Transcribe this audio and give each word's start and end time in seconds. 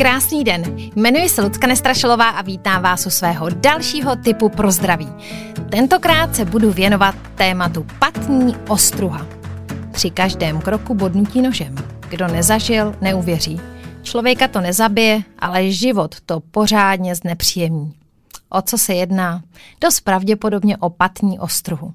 Krásný 0.00 0.44
den, 0.44 0.62
jmenuji 0.96 1.28
se 1.28 1.42
Lucka 1.42 1.66
Nestrašilová 1.66 2.28
a 2.28 2.42
vítám 2.42 2.82
vás 2.82 3.06
u 3.06 3.10
svého 3.10 3.48
dalšího 3.50 4.16
typu 4.16 4.48
pro 4.48 4.70
zdraví. 4.70 5.08
Tentokrát 5.70 6.36
se 6.36 6.44
budu 6.44 6.72
věnovat 6.72 7.14
tématu 7.34 7.86
patní 7.98 8.56
ostruha. 8.68 9.26
Při 9.92 10.10
každém 10.10 10.60
kroku 10.60 10.94
bodnutí 10.94 11.42
nožem. 11.42 11.74
Kdo 12.08 12.28
nezažil, 12.28 12.94
neuvěří. 13.00 13.60
Člověka 14.02 14.48
to 14.48 14.60
nezabije, 14.60 15.22
ale 15.38 15.70
život 15.70 16.14
to 16.26 16.40
pořádně 16.40 17.14
znepříjemní. 17.14 17.94
O 18.48 18.62
co 18.62 18.78
se 18.78 18.94
jedná? 18.94 19.42
Dost 19.80 20.00
pravděpodobně 20.00 20.76
o 20.76 20.90
patní 20.90 21.38
ostruhu. 21.38 21.94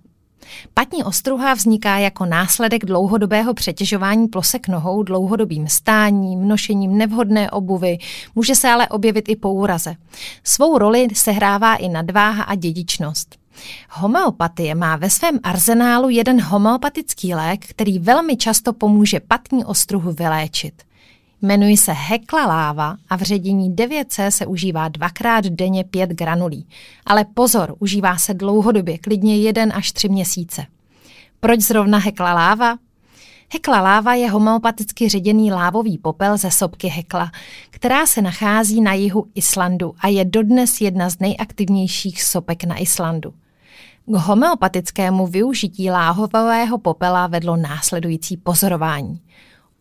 Patní 0.74 1.04
ostruha 1.04 1.54
vzniká 1.54 1.98
jako 1.98 2.26
následek 2.26 2.86
dlouhodobého 2.86 3.54
přetěžování 3.54 4.28
plosek 4.28 4.68
nohou 4.68 5.04
dlouhodobým 5.04 5.68
stáním, 5.68 6.48
nošením 6.48 6.98
nevhodné 6.98 7.52
obuvy, 7.52 7.98
může 8.36 8.56
se 8.56 8.70
ale 8.70 8.88
objevit 8.88 9.30
i 9.30 9.36
po 9.36 9.54
úraze. 9.54 9.96
Svou 10.44 10.78
roli 10.78 11.08
sehrává 11.14 11.76
i 11.76 11.90
nadváha 11.90 12.44
a 12.44 12.56
dědičnost. 12.56 13.36
Homeopatie 13.90 14.76
má 14.76 14.96
ve 14.96 15.10
svém 15.10 15.40
arzenálu 15.44 16.10
jeden 16.10 16.42
homeopatický 16.42 17.36
lék, 17.36 17.66
který 17.66 18.00
velmi 18.00 18.38
často 18.38 18.74
pomůže 18.74 19.20
patní 19.20 19.66
ostruhu 19.66 20.12
vyléčit. 20.12 20.84
Jmenuji 21.46 21.78
se 21.78 21.92
Hekla 21.92 22.46
láva 22.46 22.98
a 23.10 23.16
v 23.16 23.22
ředění 23.22 23.76
9C 23.76 24.28
se 24.28 24.46
užívá 24.46 24.90
dvakrát 24.90 25.46
denně 25.46 25.84
5 25.84 26.10
granulí. 26.10 26.68
Ale 27.06 27.26
pozor, 27.34 27.76
užívá 27.80 28.18
se 28.18 28.34
dlouhodobě, 28.34 28.98
klidně 28.98 29.38
1 29.38 29.76
až 29.76 29.92
3 29.92 30.10
měsíce. 30.10 30.66
Proč 31.40 31.62
zrovna 31.62 31.98
Hekla 31.98 32.34
láva? 32.34 32.78
Hekla 33.54 33.82
láva 33.82 34.14
je 34.14 34.30
homeopaticky 34.30 35.10
ředěný 35.10 35.52
lávový 35.52 35.98
popel 35.98 36.38
ze 36.38 36.52
sopky 36.52 36.88
Hekla, 36.88 37.32
která 37.70 38.06
se 38.06 38.22
nachází 38.22 38.82
na 38.82 38.94
jihu 38.94 39.26
Islandu 39.36 39.96
a 40.00 40.08
je 40.08 40.26
dodnes 40.26 40.82
jedna 40.82 41.10
z 41.10 41.20
nejaktivnějších 41.20 42.24
sopek 42.24 42.64
na 42.64 42.78
Islandu. 42.78 43.34
K 44.06 44.16
homeopatickému 44.16 45.28
využití 45.28 45.92
láhového 45.92 46.78
popela 46.78 47.28
vedlo 47.28 47.58
následující 47.58 48.38
pozorování. 48.38 49.20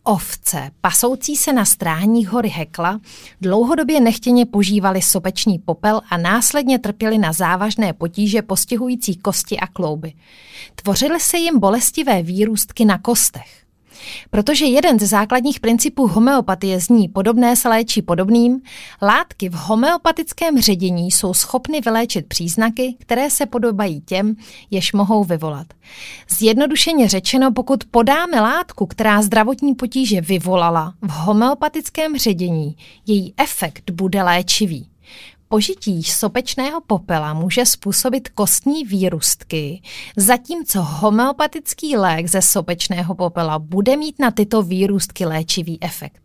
Ovce, 0.07 0.71
pasoucí 0.81 1.35
se 1.35 1.53
na 1.53 1.65
stráních 1.65 2.29
hory 2.29 2.49
Hekla, 2.49 2.99
dlouhodobě 3.41 3.99
nechtěně 3.99 4.45
požívali 4.45 5.01
sopečný 5.01 5.59
popel 5.59 6.01
a 6.09 6.17
následně 6.17 6.79
trpěli 6.79 7.17
na 7.17 7.33
závažné 7.33 7.93
potíže 7.93 8.41
postihující 8.41 9.15
kosti 9.15 9.57
a 9.57 9.67
klouby. 9.67 10.13
Tvořily 10.75 11.19
se 11.19 11.37
jim 11.37 11.59
bolestivé 11.59 12.23
výrůstky 12.23 12.85
na 12.85 12.97
kostech. 12.97 13.64
Protože 14.29 14.65
jeden 14.65 14.99
ze 14.99 15.07
základních 15.07 15.59
principů 15.59 16.07
homeopatie 16.07 16.79
zní 16.79 17.07
podobné 17.07 17.55
se 17.55 17.69
léčí 17.69 18.01
podobným, 18.01 18.61
látky 19.01 19.49
v 19.49 19.53
homeopatickém 19.53 20.61
ředění 20.61 21.11
jsou 21.11 21.33
schopny 21.33 21.81
vyléčit 21.81 22.27
příznaky, 22.27 22.95
které 22.99 23.29
se 23.29 23.45
podobají 23.45 24.01
těm, 24.01 24.35
jež 24.71 24.93
mohou 24.93 25.23
vyvolat. 25.23 25.67
Zjednodušeně 26.29 27.07
řečeno, 27.07 27.51
pokud 27.51 27.83
podáme 27.91 28.41
látku, 28.41 28.85
která 28.85 29.21
zdravotní 29.21 29.75
potíže 29.75 30.21
vyvolala 30.21 30.93
v 31.01 31.09
homeopatickém 31.09 32.17
ředění, 32.17 32.75
její 33.07 33.33
efekt 33.37 33.91
bude 33.91 34.23
léčivý. 34.23 34.87
Požití 35.47 36.03
sopečného 36.03 36.81
popela 36.87 37.33
může 37.33 37.65
způsobit 37.65 38.29
kostní 38.29 38.83
výrůstky, 38.83 39.81
zatímco 40.17 40.81
homeopatický 40.81 41.97
lék 41.97 42.27
ze 42.27 42.41
sopečného 42.41 43.15
popela 43.15 43.59
bude 43.59 43.97
mít 43.97 44.19
na 44.19 44.31
tyto 44.31 44.61
výrůstky 44.61 45.25
léčivý 45.25 45.83
efekt. 45.83 46.24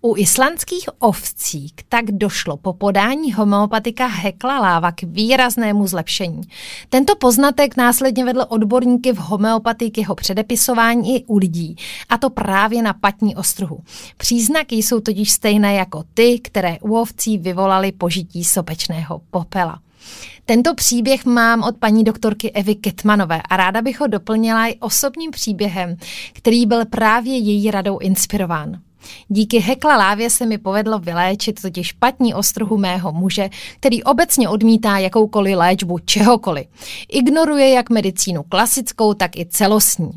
U 0.00 0.16
islandských 0.16 0.88
ovcí 0.98 1.72
tak 1.88 2.04
došlo 2.10 2.56
po 2.56 2.72
podání 2.72 3.32
homeopatika 3.32 4.06
Hekla 4.06 4.60
Láva 4.60 4.92
k 4.92 5.02
výraznému 5.02 5.86
zlepšení. 5.86 6.42
Tento 6.88 7.16
poznatek 7.16 7.76
následně 7.76 8.24
vedl 8.24 8.44
odborníky 8.48 9.12
v 9.12 9.16
homeopatii 9.16 9.90
k 9.90 9.98
jeho 9.98 10.14
předepisování 10.14 11.16
i 11.16 11.24
u 11.24 11.38
lidí, 11.38 11.76
a 12.08 12.18
to 12.18 12.30
právě 12.30 12.82
na 12.82 12.92
patní 12.92 13.36
ostruhu. 13.36 13.80
Příznaky 14.16 14.76
jsou 14.76 15.00
totiž 15.00 15.32
stejné 15.32 15.74
jako 15.74 16.04
ty, 16.14 16.38
které 16.38 16.78
u 16.80 16.96
ovcí 16.96 17.38
vyvolaly 17.38 17.92
požití 17.92 18.44
sopečného 18.44 19.20
popela. 19.30 19.78
Tento 20.44 20.74
příběh 20.74 21.24
mám 21.24 21.62
od 21.62 21.76
paní 21.76 22.04
doktorky 22.04 22.50
Evy 22.50 22.74
Ketmanové 22.74 23.42
a 23.50 23.56
ráda 23.56 23.82
bych 23.82 24.00
ho 24.00 24.06
doplnila 24.06 24.66
i 24.66 24.74
osobním 24.74 25.30
příběhem, 25.30 25.96
který 26.32 26.66
byl 26.66 26.84
právě 26.84 27.38
její 27.38 27.70
radou 27.70 27.98
inspirován. 27.98 28.85
Díky 29.28 29.58
Hekla 29.58 29.96
lávě 29.96 30.30
se 30.30 30.46
mi 30.46 30.58
povedlo 30.58 30.98
vyléčit 30.98 31.62
totiž 31.62 31.86
špatní 31.86 32.34
ostruhu 32.34 32.76
mého 32.76 33.12
muže, 33.12 33.50
který 33.80 34.02
obecně 34.02 34.48
odmítá 34.48 34.98
jakoukoliv 34.98 35.56
léčbu 35.56 35.98
čehokoliv. 35.98 36.66
Ignoruje 37.08 37.70
jak 37.70 37.90
medicínu 37.90 38.42
klasickou, 38.42 39.14
tak 39.14 39.36
i 39.36 39.46
celostní. 39.46 40.10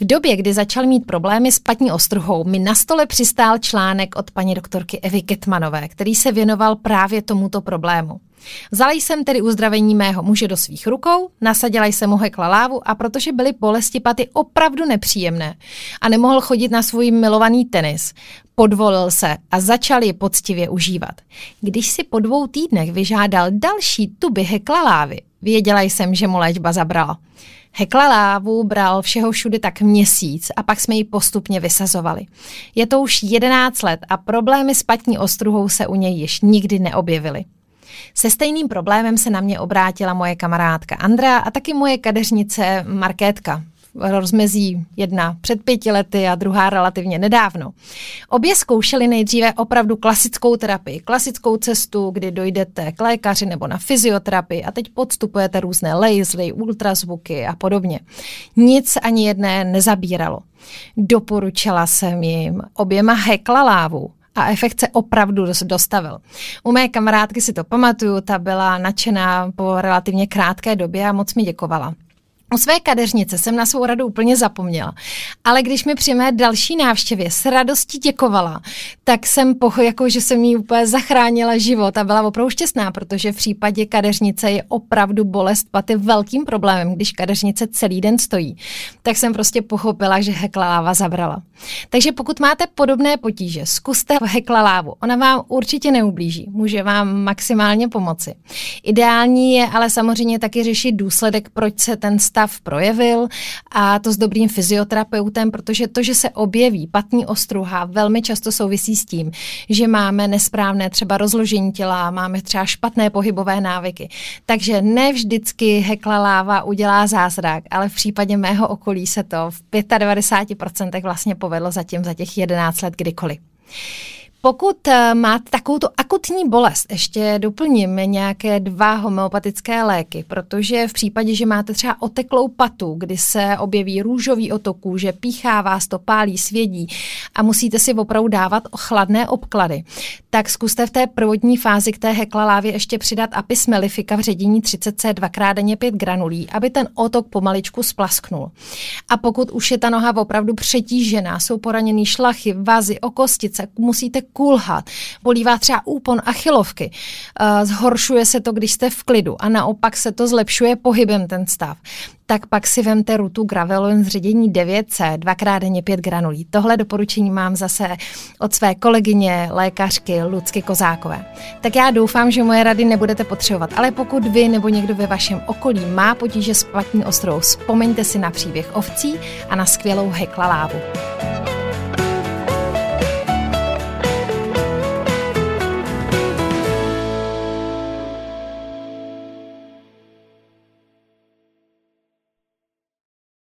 V 0.00 0.06
době, 0.06 0.36
kdy 0.36 0.54
začal 0.54 0.86
mít 0.86 1.06
problémy 1.06 1.52
s 1.52 1.58
patní 1.58 1.92
ostruhou, 1.92 2.44
mi 2.44 2.58
na 2.58 2.74
stole 2.74 3.06
přistál 3.06 3.58
článek 3.58 4.16
od 4.16 4.30
paní 4.30 4.54
doktorky 4.54 5.00
Evy 5.00 5.22
Ketmanové, 5.22 5.88
který 5.88 6.14
se 6.14 6.32
věnoval 6.32 6.76
právě 6.76 7.22
tomuto 7.22 7.60
problému. 7.60 8.20
Vzala 8.70 8.92
jsem 8.92 9.24
tedy 9.24 9.42
uzdravení 9.42 9.94
mého 9.94 10.22
muže 10.22 10.48
do 10.48 10.56
svých 10.56 10.86
rukou, 10.86 11.30
nasadila 11.40 11.86
jsem 11.86 12.10
mu 12.10 12.16
hekla 12.16 12.48
lávu 12.48 12.88
a 12.88 12.94
protože 12.94 13.32
byly 13.32 13.52
bolesti 13.60 14.00
paty 14.00 14.28
opravdu 14.32 14.84
nepříjemné 14.84 15.54
a 16.00 16.08
nemohl 16.08 16.40
chodit 16.40 16.70
na 16.70 16.82
svůj 16.82 17.10
milovaný 17.10 17.64
tenis, 17.64 18.14
podvolil 18.54 19.10
se 19.10 19.36
a 19.50 19.60
začal 19.60 20.02
ji 20.02 20.12
poctivě 20.12 20.68
užívat. 20.68 21.20
Když 21.60 21.90
si 21.90 22.04
po 22.04 22.20
dvou 22.20 22.46
týdnech 22.46 22.92
vyžádal 22.92 23.46
další 23.50 24.14
tuby 24.18 24.42
hekla 24.42 24.82
lávy, 24.82 25.20
věděla 25.42 25.82
jsem, 25.82 26.14
že 26.14 26.26
mu 26.26 26.38
léčba 26.38 26.72
zabrala. 26.72 27.18
Hekla 27.72 28.08
lávu 28.08 28.64
bral 28.64 29.02
všeho 29.02 29.32
všude 29.32 29.58
tak 29.58 29.80
měsíc 29.80 30.50
a 30.56 30.62
pak 30.62 30.80
jsme 30.80 30.94
ji 30.94 31.04
postupně 31.04 31.60
vysazovali. 31.60 32.26
Je 32.74 32.86
to 32.86 33.00
už 33.00 33.22
11 33.22 33.82
let 33.82 34.00
a 34.08 34.16
problémy 34.16 34.74
s 34.74 34.82
patní 34.82 35.18
ostruhou 35.18 35.68
se 35.68 35.86
u 35.86 35.94
něj 35.94 36.14
již 36.14 36.40
nikdy 36.40 36.78
neobjevily. 36.78 37.44
Se 38.14 38.30
stejným 38.30 38.68
problémem 38.68 39.18
se 39.18 39.30
na 39.30 39.40
mě 39.40 39.60
obrátila 39.60 40.14
moje 40.14 40.36
kamarádka 40.36 40.96
Andrea 40.96 41.38
a 41.38 41.50
taky 41.50 41.74
moje 41.74 41.98
kadeřnice 41.98 42.84
Markétka 42.88 43.62
rozmezí 44.00 44.86
jedna 44.96 45.36
před 45.40 45.62
pěti 45.62 45.92
lety 45.92 46.28
a 46.28 46.34
druhá 46.34 46.70
relativně 46.70 47.18
nedávno. 47.18 47.72
Obě 48.28 48.56
zkoušely 48.56 49.08
nejdříve 49.08 49.52
opravdu 49.52 49.96
klasickou 49.96 50.56
terapii, 50.56 51.00
klasickou 51.00 51.56
cestu, 51.56 52.10
kdy 52.10 52.30
dojdete 52.30 52.92
k 52.92 53.00
lékaři 53.00 53.46
nebo 53.46 53.66
na 53.66 53.78
fyzioterapii 53.78 54.64
a 54.64 54.70
teď 54.70 54.88
podstupujete 54.88 55.60
různé 55.60 55.94
lasery, 55.94 56.52
ultrazvuky 56.52 57.46
a 57.46 57.56
podobně. 57.56 58.00
Nic 58.56 58.98
ani 59.02 59.26
jedné 59.26 59.64
nezabíralo. 59.64 60.38
Doporučila 60.96 61.86
jsem 61.86 62.22
jim 62.22 62.62
oběma 62.74 63.12
hekla 63.12 63.62
lávu 63.62 64.10
a 64.36 64.50
efekt 64.50 64.80
se 64.80 64.88
opravdu 64.88 65.46
dostavil. 65.62 66.18
U 66.64 66.72
mé 66.72 66.88
kamarádky 66.88 67.40
si 67.40 67.52
to 67.52 67.64
pamatuju, 67.64 68.20
ta 68.20 68.38
byla 68.38 68.78
nadšená 68.78 69.50
po 69.56 69.80
relativně 69.80 70.26
krátké 70.26 70.76
době 70.76 71.08
a 71.08 71.12
moc 71.12 71.34
mi 71.34 71.42
děkovala. 71.42 71.94
U 72.54 72.58
své 72.58 72.80
kadeřnice 72.80 73.38
jsem 73.38 73.56
na 73.56 73.66
svou 73.66 73.86
radu 73.86 74.06
úplně 74.06 74.36
zapomněla, 74.36 74.92
ale 75.44 75.62
když 75.62 75.84
mi 75.84 75.94
při 75.94 76.14
mé 76.14 76.32
další 76.32 76.76
návštěvě 76.76 77.30
s 77.30 77.46
radostí 77.46 77.98
děkovala, 77.98 78.60
tak 79.04 79.26
jsem 79.26 79.54
pocho, 79.54 79.82
jako 79.82 80.08
že 80.08 80.20
jsem 80.20 80.44
jí 80.44 80.56
úplně 80.56 80.86
zachránila 80.86 81.58
život 81.58 81.98
a 81.98 82.04
byla 82.04 82.22
opravdu 82.22 82.50
šťastná, 82.50 82.92
protože 82.92 83.32
v 83.32 83.36
případě 83.36 83.86
kadeřnice 83.86 84.50
je 84.50 84.62
opravdu 84.68 85.24
bolest 85.24 85.66
paty 85.70 85.96
velkým 85.96 86.44
problémem, 86.44 86.94
když 86.94 87.12
kadeřnice 87.12 87.66
celý 87.66 88.00
den 88.00 88.18
stojí. 88.18 88.56
Tak 89.02 89.16
jsem 89.16 89.32
prostě 89.32 89.62
pochopila, 89.62 90.20
že 90.20 90.32
hekla 90.32 90.68
láva 90.68 90.94
zabrala. 90.94 91.42
Takže 91.90 92.12
pokud 92.12 92.40
máte 92.40 92.64
podobné 92.74 93.16
potíže, 93.16 93.66
zkuste 93.66 94.18
hekla 94.22 94.62
lávu. 94.62 94.94
Ona 95.02 95.16
vám 95.16 95.42
určitě 95.48 95.90
neublíží, 95.90 96.46
může 96.50 96.82
vám 96.82 97.16
maximálně 97.16 97.88
pomoci. 97.88 98.34
Ideální 98.82 99.54
je 99.54 99.66
ale 99.66 99.90
samozřejmě 99.90 100.38
taky 100.38 100.62
řešit 100.64 100.92
důsledek, 100.92 101.48
proč 101.50 101.80
se 101.80 101.96
ten 101.96 102.18
stav 102.36 102.60
projevil 102.60 103.28
a 103.72 103.98
to 103.98 104.12
s 104.12 104.16
dobrým 104.16 104.48
fyzioterapeutem, 104.48 105.50
protože 105.50 105.88
to, 105.88 106.02
že 106.02 106.14
se 106.14 106.30
objeví 106.30 106.86
patní 106.86 107.26
ostruha, 107.26 107.84
velmi 107.84 108.22
často 108.22 108.52
souvisí 108.52 108.96
s 108.96 109.04
tím, 109.04 109.30
že 109.70 109.88
máme 109.88 110.28
nesprávné 110.28 110.90
třeba 110.90 111.16
rozložení 111.16 111.72
těla, 111.72 112.10
máme 112.10 112.42
třeba 112.42 112.64
špatné 112.64 113.10
pohybové 113.10 113.60
návyky. 113.60 114.08
Takže 114.46 114.82
ne 114.82 115.12
vždycky 115.12 115.78
hekla 115.78 116.18
láva 116.18 116.62
udělá 116.62 117.06
zázrak, 117.06 117.64
ale 117.70 117.88
v 117.88 117.94
případě 117.94 118.36
mého 118.36 118.68
okolí 118.68 119.06
se 119.06 119.24
to 119.24 119.50
v 119.50 119.60
95% 119.72 121.02
vlastně 121.02 121.34
povedlo 121.34 121.70
zatím 121.70 122.04
za 122.04 122.14
těch 122.14 122.38
11 122.38 122.82
let 122.82 122.94
kdykoliv. 122.96 123.38
Pokud 124.40 124.88
eh, 124.88 125.14
máte 125.14 125.50
takovou 125.50 125.78
akutní 125.96 126.48
bolest, 126.48 126.92
ještě 126.92 127.34
doplním 127.38 127.96
nějaké 127.96 128.60
dva 128.60 128.94
homeopatické 128.94 129.82
léky, 129.82 130.24
protože 130.28 130.88
v 130.88 130.92
případě, 130.92 131.34
že 131.34 131.46
máte 131.46 131.72
třeba 131.72 132.02
oteklou 132.02 132.48
patu, 132.48 132.94
kdy 132.98 133.16
se 133.16 133.56
objeví 133.58 134.02
růžový 134.02 134.52
otok 134.52 134.76
že 134.96 135.12
píchá 135.12 135.62
vás 135.62 135.88
to, 135.88 135.98
pálí, 135.98 136.38
svědí 136.38 136.86
a 137.34 137.42
musíte 137.42 137.78
si 137.78 137.94
opravdu 137.94 138.28
dávat 138.28 138.62
chladné 138.76 139.28
obklady, 139.28 139.84
tak 140.30 140.48
zkuste 140.48 140.86
v 140.86 140.90
té 140.90 141.06
prvotní 141.06 141.56
fázi 141.56 141.92
k 141.92 141.98
té 141.98 142.12
heklalávě 142.12 142.72
ještě 142.72 142.98
přidat 142.98 143.30
apis 143.32 143.66
mellifika 143.66 144.16
v 144.16 144.20
ředění 144.20 144.62
30C 144.62 145.14
dvakrát 145.14 145.52
denně 145.52 145.76
5 145.76 145.94
granulí, 145.94 146.50
aby 146.50 146.70
ten 146.70 146.88
otok 146.94 147.28
pomaličku 147.28 147.82
splasknul. 147.82 148.50
A 149.08 149.16
pokud 149.16 149.50
už 149.50 149.70
je 149.70 149.78
ta 149.78 149.90
noha 149.90 150.16
opravdu 150.16 150.54
přetížená, 150.54 151.40
jsou 151.40 151.58
poraněný 151.58 152.06
šlachy, 152.06 152.54
vazy, 152.58 153.00
okostice, 153.00 153.68
musíte 153.78 154.22
kulhat, 154.32 154.90
bolí 155.22 155.44
vás 155.44 155.60
třeba 155.60 155.82
úpon 155.84 156.18
achilovky, 156.24 156.90
uh, 157.40 157.64
zhoršuje 157.64 158.26
se 158.26 158.40
to, 158.40 158.52
když 158.52 158.72
jste 158.72 158.90
v 158.90 159.02
klidu 159.02 159.42
a 159.42 159.48
naopak 159.48 159.96
se 159.96 160.12
to 160.12 160.28
zlepšuje 160.28 160.76
pohybem 160.76 161.26
ten 161.26 161.46
stav, 161.46 161.78
tak 162.26 162.46
pak 162.46 162.66
si 162.66 162.82
vemte 162.82 163.16
rutu 163.16 163.44
Gravelon 163.44 164.04
z 164.04 164.06
ředění 164.06 164.52
9C, 164.52 165.18
dvakrát 165.18 165.58
denně 165.58 165.82
5 165.82 166.00
granulí. 166.00 166.46
Tohle 166.50 166.76
doporučení 166.76 167.30
mám 167.30 167.56
zase 167.56 167.96
od 168.38 168.54
své 168.54 168.74
kolegyně, 168.74 169.48
lékařky 169.50 170.22
Lucky 170.22 170.62
Kozákové. 170.62 171.24
Tak 171.60 171.76
já 171.76 171.90
doufám, 171.90 172.30
že 172.30 172.42
moje 172.42 172.64
rady 172.64 172.84
nebudete 172.84 173.24
potřebovat, 173.24 173.70
ale 173.76 173.90
pokud 173.90 174.26
vy 174.26 174.48
nebo 174.48 174.68
někdo 174.68 174.94
ve 174.94 175.06
vašem 175.06 175.42
okolí 175.46 175.86
má 175.86 176.14
potíže 176.14 176.54
s 176.54 176.64
platní 176.64 177.04
ostrou, 177.04 177.40
vzpomeňte 177.40 178.04
si 178.04 178.18
na 178.18 178.30
příběh 178.30 178.76
ovcí 178.76 179.14
a 179.48 179.56
na 179.56 179.66
skvělou 179.66 180.10
heklalávu. 180.10 180.78